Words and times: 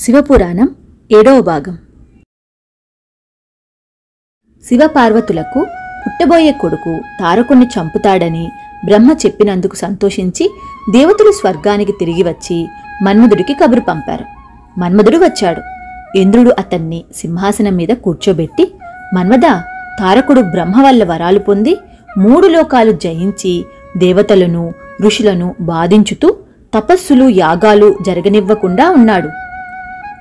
శివపురాణం 0.00 0.68
ఏడవ 1.12 1.40
భాగం. 1.40 1.78
శివపార్వతులకు 4.68 5.66
పుట్టబోయే 6.02 6.52
కొడుకు 6.52 7.00
తారకుణ్ణి 7.20 7.66
చంపుతాడని 7.66 8.48
బ్రహ్మ 8.84 9.12
చెప్పినందుకు 9.26 9.76
సంతోషించి 9.76 10.50
దేవతలు 10.90 11.32
స్వర్గానికి 11.32 11.92
తిరిగి 11.92 12.22
వచ్చి 12.22 12.68
మన్మధుడికి 13.02 13.54
కబురు 13.54 13.80
పంపారు. 13.80 14.24
మన్మధుడు 14.80 15.16
వచ్చాడు. 15.16 15.62
ఇంద్రుడు 16.18 16.50
అతన్ని 16.58 17.04
సింహాసనం 17.16 17.76
మీద 17.76 17.88
కూర్చోబెట్టి 17.88 18.74
మన్మద 19.14 19.62
తారకుడు 20.00 20.40
బ్రహ్మ 20.40 20.86
వల్ల 20.86 21.04
వరాలు 21.04 21.38
పొంది 21.38 21.76
మూడు 22.18 22.46
లోకాలు 22.46 22.92
జయించి 22.92 23.64
దేవతలను 23.96 24.74
ఋషులను 25.00 25.54
బాధించుతూ 25.60 26.36
తపస్సులు 26.74 27.28
యాగాలు 27.28 27.98
జరగనివ్వకుండా 28.02 28.90
ఉన్నాడు. 28.90 29.49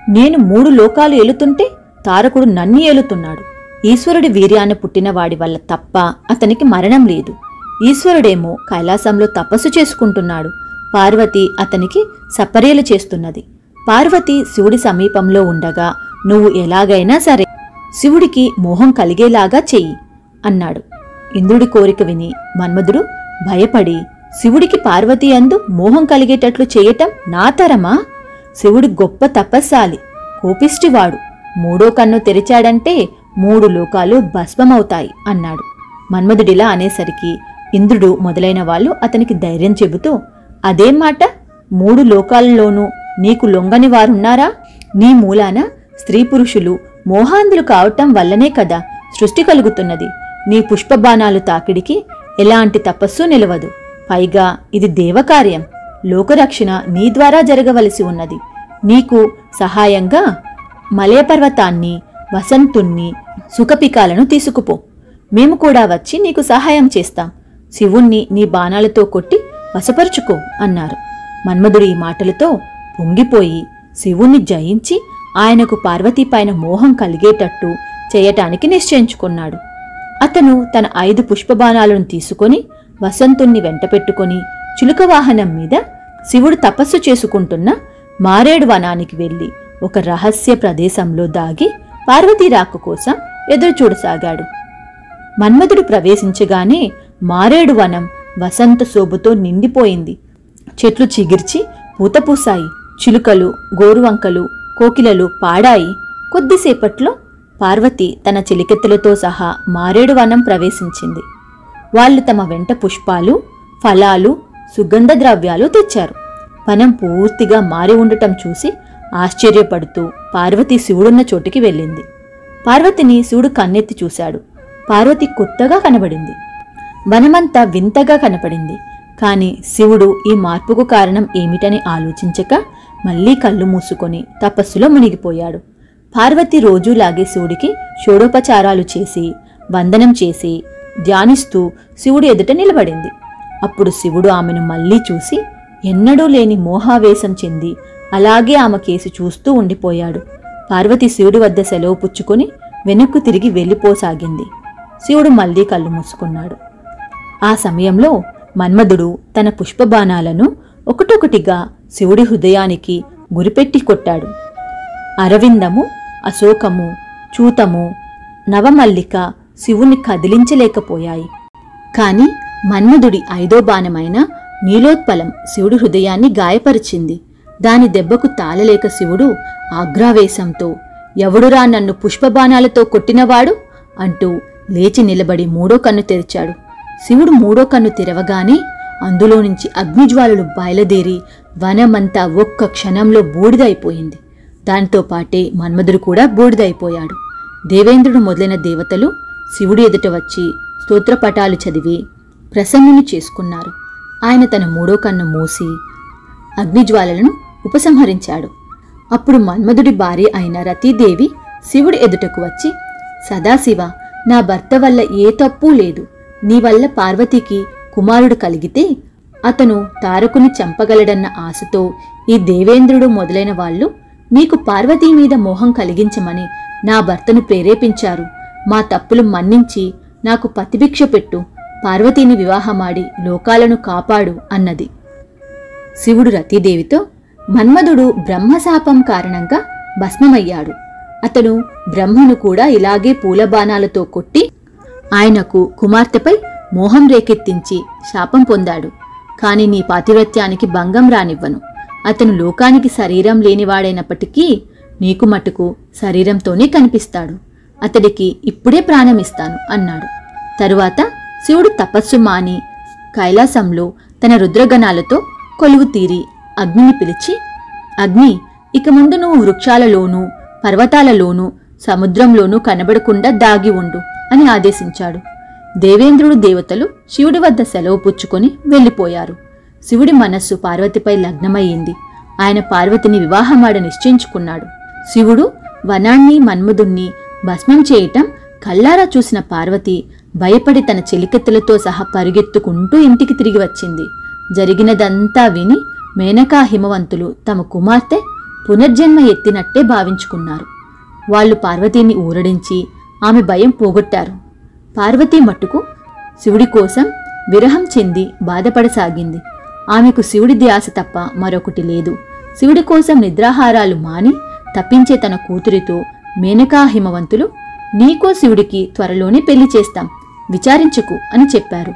నేను 0.10 0.38
మూడు 0.38 0.70
లోకాలు 0.70 1.16
ఏలుతుంటే 1.16 1.72
తారకుడు 2.06 2.46
నన్ను 2.46 2.80
ఏలుతున్నాడు. 2.80 3.44
ఈశ్వరుడి 3.88 4.28
వీర్యాన 4.28 4.74
పుట్టినవాడి 4.74 5.36
వల్ల 5.36 5.58
తప్ప 5.58 5.98
అతనికి 6.32 6.66
మరణం 6.66 7.06
లేదు. 7.06 7.34
ఈశ్వరుడేమో 7.86 8.58
కైలాసంలో 8.70 9.26
తపస్సు 9.26 9.80
చేసుకుంటున్నాడు. 9.80 10.50
పార్వతి 10.96 11.50
అతనికి 11.60 12.04
సపర్యలు 12.38 12.82
చేస్తున్నది. 12.82 13.44
పార్వతి 13.90 14.44
శివుడి 14.56 14.78
సమీపంలో 14.78 15.44
ఉండగా 15.44 15.94
నువ్వు 16.28 16.50
ఎలాగైనా 16.50 17.20
సరే 17.20 17.46
శివుడికి 18.02 18.52
మోహం 18.60 18.92
కలిగేలాగా 18.92 19.62
చెయ్యి 19.76 19.96
అన్నాడు. 20.46 20.82
ఇంద్రుడి 21.38 21.66
కోరిక 21.66 22.04
విని 22.04 22.32
మన్మధుడు 22.58 23.00
భయపడి 23.48 23.98
శివుడికి 24.42 24.78
పార్వతి 24.78 25.36
అందు 25.36 25.66
మోహం 25.70 26.06
కలిగేటట్లు 26.06 26.66
చేయటం 26.78 27.10
నా 27.28 27.50
తరమా? 27.50 28.00
శివుడు 28.56 28.88
గొప్ప 28.88 29.26
తపస్సాలి. 29.26 30.00
కోపిష్టివాడు. 30.42 31.18
మూడో 31.60 31.90
కన్ను 31.90 32.20
తెరిచాడంటే 32.20 33.10
మూడు 33.38 33.68
లోకాలు 33.68 34.20
భస్మమవుతాయి 34.20 35.10
అన్నాడు. 35.28 35.64
మన్మధుడిలా 36.14 36.68
అనేసరికి 36.68 37.38
ఇంద్రుడు 37.74 38.18
మొదలైన 38.22 38.64
వాళ్ళు 38.64 38.96
అతనికి 39.04 39.34
ధైర్యం 39.34 39.74
చెబుతూ 39.74 40.20
అదేం 40.66 41.00
మాట? 41.00 41.18
మూడు 41.74 42.02
లోకాలలోనూ 42.02 42.90
నీకు 43.20 43.46
లొంగని 43.46 43.88
వారున్నారా? 43.88 44.52
నీ 44.96 45.14
మూలాన 45.14 45.64
స్త్రీ 46.00 46.24
పురుషులు 46.24 46.80
మోహాంధులు 47.08 47.62
కావటం 47.62 48.14
వల్లనే 48.14 48.50
కదా 48.50 48.82
సృష్టి 49.20 49.44
కలుగుతున్నది. 49.44 50.08
నీ 50.50 50.62
పుష్పబాణాలు 50.62 51.40
తాకిడికి 51.40 52.06
ఎలాంటి 52.40 52.80
తపస్సు 52.80 53.24
నిలవదు. 53.24 53.70
పైగా 54.12 54.58
ఇది 54.74 54.88
దేవకార్యం. 54.88 55.64
లోకరక్షణ 56.06 56.82
నీ 56.88 57.10
ద్వారా 57.10 57.42
జరగవలసి 57.42 58.04
ఉన్నది. 58.04 58.36
నీకు 58.86 59.32
సహాయంగా 59.60 60.36
మలయపర్వతాన్ని 60.94 62.02
వసంతుణ్ణి 62.34 63.14
సుఖపికాలను 63.58 64.26
తీసుకుపో. 64.26 64.80
మేము 65.34 65.56
కూడా 65.56 65.86
వచ్చి 65.86 66.20
నీకు 66.20 66.42
సహాయం 66.42 66.90
చేస్తాం. 66.98 67.32
శివుణ్ణి 67.74 68.28
నీ 68.32 68.46
బాణాలతో 68.46 69.06
కొట్టి 69.06 69.40
వశపరుచుకో 69.76 70.38
అన్నారు. 70.62 70.96
మన్మధుడు 71.48 71.86
ఈ 71.86 71.94
మాటలతో 71.94 72.60
పొంగిపోయి 73.00 73.64
శివుణ్ణి 73.98 74.38
జయించి 74.38 75.02
ఆయనకు 75.38 75.78
పార్వతీపైన 75.86 76.52
మోహం 76.52 76.94
కలిగేటట్టు 76.94 77.68
చేయటానికి 78.16 78.68
నిశ్చయించుకున్నాడు. 78.68 79.58
అతను 80.24 80.68
తన 80.76 80.86
ఐదు 80.98 81.22
పుష్పబాణాలను 81.22 82.04
తీసుకొని 82.04 82.64
వసంతుణ్ణి 83.04 83.62
వెంటపెట్టుకొని 83.62 84.42
చిలుక 84.80 85.02
వాహనం 85.04 85.56
మీద 85.56 85.80
శివుడు 86.32 86.56
తపస్సు 86.56 86.98
చేసుకుంటున్న 87.10 87.76
మారేడు 88.22 88.66
వనానికి 88.66 89.16
వెళ్ళి 89.16 89.52
ఒక 89.84 89.98
రహస్య 89.98 90.56
ప్రదేశంలో 90.56 91.28
దాగి 91.28 91.72
పార్వతీ 92.10 92.48
రాక 92.48 92.78
కోసం 92.78 93.16
ఎదురు 93.52 93.84
చూడసాగాడు. 93.84 94.44
మన్మధుడు 95.42 95.82
ప్రవేశించగానే 95.82 96.92
మారేడు 97.24 97.74
వనం 97.74 98.10
వసంత 98.44 98.84
శోభతో 98.84 99.34
నిండిపోయింది. 99.34 100.18
చెట్లు 100.86 101.06
చిగిర్చి 101.06 101.66
పూతపూసాయి 102.00 102.68
చిలుకలు 103.02 103.54
గోరువంకలు 103.84 104.48
కోకిలలు 104.78 105.30
పాడాయి. 105.44 105.94
కొద్దిసేపట్లో 106.32 107.16
పార్వతి 107.62 108.18
తన 108.30 108.38
చిలికెత్తులతో 108.38 109.16
సహా 109.16 109.56
మారేడు 109.70 110.14
వనం 110.14 110.42
ప్రవేశించింది. 110.42 111.20
వాళ్ళు 111.96 112.22
తమ 112.22 112.50
వెంట 112.50 112.72
పుష్పాలు 112.86 113.44
ఫలాలు 113.84 114.49
సుగంధ 114.78 115.12
ద్రవ్యాలు 115.14 115.68
తెచ్చారు. 115.68 116.16
వనం 116.72 116.92
పూర్తిగా 116.92 117.60
మారి 117.60 117.94
ఉండటం 117.94 118.32
చూసి 118.32 118.74
ఆశ్చర్యపడుతూ 119.16 120.12
పార్వతి 120.36 120.78
శివుడున్న 120.78 121.24
చోటికి 121.34 121.60
వెళ్ళింది. 121.60 122.02
పార్వతిని 122.68 123.24
శివుడు 123.24 123.48
కన్నెత్తి 123.48 123.96
చూశాడు. 124.04 124.40
పార్వతి 124.90 125.26
కొత్తగా 125.26 125.80
కనబడింది. 125.80 126.32
వనమంతా 127.10 127.64
వింతగా 127.64 128.16
కనపడింది. 128.16 128.78
కాని 129.22 129.58
శివుడు 129.76 130.24
ఈ 130.32 130.34
మార్పుకు 130.34 130.84
కారణం 130.84 131.28
ఏమిటని 131.36 131.80
ఆలోచించక 131.88 132.64
మళ్ళీ 133.06 133.36
కళ్ళు 133.36 133.66
మూసుకొని 133.66 134.26
తపస్సులో 134.46 134.88
మునిగిపోయాడు. 134.88 135.58
పార్వతి 136.18 136.60
రోజూలాగే 136.60 137.24
శివుడికి 137.24 137.74
షోడోపచారాలు 138.06 138.82
చేసి 138.82 139.34
వందనం 139.72 140.12
చేసి 140.24 140.64
ధ్యానిస్తూ 141.02 141.72
శివుడు 142.00 142.26
ఎదుట 142.26 142.52
నిలబడింది. 142.52 143.10
అప్పుడు 143.64 143.90
శివుడు 143.90 144.30
ఆమెను 144.30 144.68
మళ్ళీ 144.68 145.00
చూసి 145.12 145.42
ఎన్నడూ 145.86 146.28
లేని 146.28 146.56
మోహావేశం 146.56 147.36
చెంది 147.46 147.76
అలాగే 148.14 148.56
ఆమె 148.56 148.78
కేసి 148.78 149.12
చూస్తూ 149.22 149.54
ఉండిపోయాడు. 149.54 150.20
పార్వతి 150.72 151.10
శివుడి 151.10 151.40
వద్ద 151.40 151.62
సెలవు 151.62 151.94
పుచ్చుకొని 151.94 152.48
వెనక్కు 152.88 153.20
తిరిగి 153.20 153.50
వెళ్ళిపోసాగింది. 153.50 154.44
శివుడు 155.06 155.30
మళ్ళీ 155.30 155.66
కళ్ళు 155.66 155.90
మూసుకున్నాడు. 155.90 156.56
ఆ 157.46 157.56
సమయంలో 157.56 158.24
మన్మధుడు 158.58 159.18
తన 159.40 159.50
పుష్పబాణాలను 159.50 160.56
ఒకటొకటిగా 160.88 161.70
శివుడి 161.94 162.22
హృదయానికి 162.22 163.04
గురిపెట్టి 163.34 163.80
కొట్టాడు. 163.80 164.28
అరవిందము 165.22 165.86
అశోకము 166.26 166.96
చూతము 167.36 167.96
నవమల్లిక 168.50 169.34
శివుని 169.60 169.96
కదిలించలేకపోయాయి. 169.96 171.26
కాని 171.98 172.28
మన్మధుడి 172.66 173.22
ఐదో 173.34 173.62
బాణమైన 173.62 174.28
నీలోత్పలం 174.64 175.32
శివుడి 175.56 175.76
హృదయాన్ని 175.76 176.34
గాయపరిచింది. 176.40 177.20
దాని 177.62 177.88
దెబ్బకు 177.88 178.28
తాళలేక 178.28 178.88
శివుడు 178.88 179.36
ఆగ్రావేశంతో 179.74 180.76
ఎవడురా 181.18 181.66
నన్ను 181.66 181.94
పుష్పబాణాలతో 181.94 182.84
కొట్టినవాడు? 182.84 183.56
అంటూ 184.00 184.40
లేచి 184.72 185.04
నిలబడి 185.04 185.46
మూడో 185.46 185.78
కన్ను 185.78 186.02
తెరిచాడు. 186.02 186.52
శివుడు 187.08 187.32
మూడో 187.32 187.66
కన్ను 187.66 187.90
తెరవగానే 187.90 188.60
అందులో 189.04 189.42
నుంచి 189.42 189.70
అగ్నిజ్వాలలు 189.78 190.44
బయలుదేరి 190.44 191.22
వనమంతా 191.58 192.26
ఒక్క 192.26 192.66
క్షణంలో 192.66 193.22
బూడిదైపోయింది. 193.22 194.16
దానితో 194.68 195.02
పాటే 195.02 195.52
మన్మధుడు 195.56 195.98
కూడా 195.98 196.26
బూడిదైపోయాడు. 196.26 197.16
దేవేంద్రుడు 197.68 198.18
మొదలైన 198.18 198.56
దేవతలు 198.56 199.12
శివుడి 199.58 199.84
ఎదుట 199.84 200.08
వచ్చి 200.08 200.52
స్తోత్రపటాలు 200.84 201.56
చదివి 201.56 202.06
ప్రసన్నుని 202.56 203.06
చేసుకున్నారు. 203.16 203.72
ఆయన 204.26 204.46
తన 204.46 204.66
మూడో 204.66 204.96
కన్ను 204.96 205.26
మూసి 205.26 205.68
అగ్నిజ్వాలలను 206.62 207.32
ఉపసంహరించాడు. 207.66 208.50
అప్పుడు 209.12 209.38
మన్మధుడి 209.38 209.92
భార్య 209.96 210.26
అయిన 210.36 210.62
రతీదేవి 210.62 211.30
శివుడి 211.72 211.98
ఎదుటకు 211.98 212.42
వచ్చి 212.42 212.72
సదాశివ 213.30 213.78
నా 214.28 214.42
భర్త 214.42 214.76
వల్ల 214.76 215.02
ఏ 215.02 215.32
తప్పు 215.32 215.68
లేదు. 215.68 216.08
నీ 216.44 216.62
వల్ల 216.62 216.86
పార్వతికి 216.86 217.64
కుమారుడు 217.94 218.36
కలిగితే 218.36 218.98
అతను 219.46 219.86
తారకుని 220.04 220.48
చంపగలడన్న 220.48 221.28
ఆశతో 221.40 221.94
ఈ 222.30 222.38
దేవేంద్రుడు 222.38 223.06
మొదలైన 223.06 223.52
వాళ్ళు 223.54 223.92
మీకు 224.34 224.56
పార్వతీ 224.56 225.14
మీద 225.14 225.34
మోహం 225.34 225.72
కలిగించమని 225.72 226.46
నా 226.88 227.00
భర్తను 227.00 227.42
ప్రేరేపించారు. 227.42 228.26
మా 228.70 228.82
తప్పులు 228.82 229.22
మన్నించి 229.22 229.94
నాకు 230.26 230.48
పతిభిక్ష 230.48 231.04
పెట్టు. 231.04 231.44
పార్వతీని 231.86 232.36
వివాహమాడి 232.36 233.06
లోకాలను 233.24 233.76
కాపాడు 233.76 234.36
అన్నది. 234.52 234.90
శివుడు 235.98 236.30
రతీదేవితో 236.30 237.06
మన్మధుడు 237.50 238.12
బ్రహ్మశాపం 238.12 239.02
కారణంగా 239.02 239.62
భస్మమయ్యాడు. 240.00 240.74
అతను 241.24 241.64
బ్రహ్మను 241.90 242.36
కూడా 242.36 242.66
ఇలాగే 242.66 243.14
పూలబాణాలతో 243.14 244.04
కొట్టి 244.04 244.52
ఆయనకు 245.14 245.72
కుమార్తెపై 245.80 246.38
మోహం 246.74 247.08
రేకెత్తించి 247.08 247.84
శాపం 248.14 248.44
పొందాడు. 248.44 248.88
కాని 249.42 249.68
నీ 249.68 249.82
పాతివ్రత్యానికి 249.82 250.68
భంగం 250.68 251.10
రానివ్వను. 251.10 251.62
అతను 252.06 252.34
లోకానికి 252.34 252.88
శరీరం 252.88 253.42
లేనివాడైనప్పటికీ 253.42 254.64
నీకు 255.02 255.26
మటుకు 255.26 255.76
శరీరంతోనే 256.02 256.68
కనిపిస్తాడు. 256.68 257.36
అతడికి 257.84 258.38
ఇప్పుడే 258.46 258.80
ప్రాణమిస్తాను 258.80 259.74
అన్నాడు. 259.74 260.08
తరువాత 260.60 261.12
శివుడు 261.46 261.70
తపస్సు 261.70 262.18
మాని 262.18 262.62
కైలాసంలో 263.16 263.94
తన 264.26 264.36
రుద్రగణాలతో 264.36 265.22
కొలువు 265.60 265.84
తీరి 265.84 266.24
అగ్నిని 266.60 266.94
పిలిచి 267.02 267.38
అగ్ని 268.00 268.40
ఇక 268.76 268.90
ముందు 268.90 269.16
నువ్వు 269.16 269.44
వృక్షాలలోనూ 269.44 270.28
పర్వతాలలోనూ 270.66 271.52
సముద్రంలోనూ 271.88 272.60
కనబడకుండా 272.60 273.30
దాగి 273.30 273.70
ఉండు 273.70 273.98
అని 274.32 274.48
ఆదేశించాడు. 274.48 275.20
దేవేంద్రుడు 275.80 276.36
దేవతలు 276.36 276.90
శివుడి 277.12 277.40
వద్ద 277.40 277.62
సెలవు 277.62 277.98
పుచ్చుకొని 277.98 278.52
వెళ్ళిపోయారు. 278.68 279.36
శివుడి 279.90 280.12
మనస్సు 280.12 280.56
పార్వతిపై 280.56 281.16
లగ్నమయ్యింది. 281.16 281.96
ఆయన 282.42 282.60
పార్వతిని 282.60 283.20
వివాహమాడ 283.20 283.78
నిశ్చయించుకున్నాడు. 283.78 284.66
శివుడు 285.14 285.52
వనాన్ని 285.86 286.40
మన్మధుణ్ణి 286.40 287.12
భస్మం 287.46 287.84
చేయటం 287.94 288.28
కల్లారా 288.64 289.08
చూసిన 289.18 289.40
పార్వతి 289.40 290.04
భయపడి 290.36 290.82
తన 290.82 291.00
చెలికత్తెలతో 291.00 291.78
సహా 291.78 292.06
పరిగెత్తుకుంటూ 292.16 292.98
ఇంటికి 292.98 293.34
తిరిగి 293.34 293.58
వచ్చింది. 293.58 294.08
జరిగినదంతా 294.56 295.48
విని 295.48 295.78
మేనకా 296.18 296.62
హిమవంతులు 296.62 297.36
తమ 297.52 297.62
కుమార్తె 297.62 298.22
పునర్జన్మ 298.70 299.20
ఎత్తినట్టే 299.20 299.82
భావించుకున్నారు. 299.82 300.66
వాళ్ళు 301.32 301.56
పార్వతీని 301.56 302.16
ఊరడించి 302.16 302.88
ఆమె 303.24 303.42
భయం 303.42 303.70
పోగొట్టారు. 303.70 304.32
పార్వతీ 304.98 305.40
మట్టుకు 305.40 305.84
శివుడి 306.44 306.66
కోసం 306.66 307.06
విరహం 307.54 307.88
చెంది 307.98 308.28
బాధపడసాగింది. 308.44 309.38
ఆమెకు 309.92 310.22
శివుడి 310.22 310.54
ధ్యాస 310.54 310.90
తప్ప 310.90 311.30
మరొకటి 311.36 311.84
లేదు. 311.84 312.18
శివుడి 312.60 312.82
కోసం 312.82 313.22
నిద్రాహారాలు 313.22 313.96
మాని 313.96 314.34
తప్పించే 314.80 315.16
తన 315.16 315.36
కూతురితో 315.36 316.04
మేనకా 316.42 316.86
హిమవంతులు 316.86 317.50
నీకో 317.96 318.34
శివుడికి 318.34 318.90
త్వరలోనే 318.96 319.40
పెళ్ళి 319.40 319.68
చేస్తాం. 319.78 320.10
విచారించకు 320.52 321.14
అని 321.14 321.46
చెప్పారు. 321.56 321.94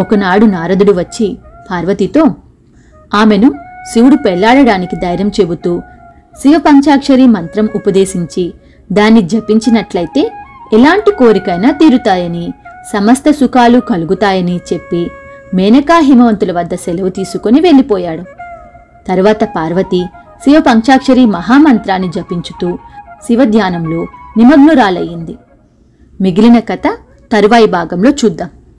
ఒకనాడు 0.00 0.46
నారదుడు 0.46 0.92
వచ్చి 0.92 1.38
పార్వతితో 1.70 2.34
ఆమెను 3.14 3.54
శివుడు 3.92 4.16
పెళ్ళాడడానికి 4.16 4.96
ధైర్యం 4.96 5.28
చెబుతూ 5.28 5.82
శివ 6.40 6.58
పంచాక్షరి 6.58 7.26
మంత్రం 7.26 7.68
ఉపదేశించి 7.74 8.54
దాన్ని 8.92 9.22
జపించినట్లయితే 9.22 10.32
ఎలాంటి 10.72 11.10
కోరికైనా 11.10 11.70
తీరుతాయని 11.70 12.52
సమస్త 12.92 13.30
సుఖాలు 13.30 13.80
కలుగుతాయని 13.80 14.60
చెప్పి 14.72 15.10
మేనకా 15.54 15.98
హిమవంతుల 15.98 16.58
వద్ద 16.58 16.74
సెలవు 16.74 17.08
తీసుకుని 17.08 17.60
వెళ్ళిపోయాడు. 17.60 18.22
తరువాత 19.08 19.44
పార్వతి 19.44 20.04
శివ 20.44 20.60
పంచాక్షరి 20.60 21.26
మహామంత్రాన్ని 21.26 22.08
జపించుతూ 22.08 22.78
శివధ్యానంలో 23.22 24.06
నిమగ్నురాలయ్యింది. 24.36 25.36
మిగిలిన 26.20 26.58
కథ 26.58 26.82
తరువాయి 27.32 27.66
భాగంలో 27.66 28.10
చూద్దాం. 28.10 28.50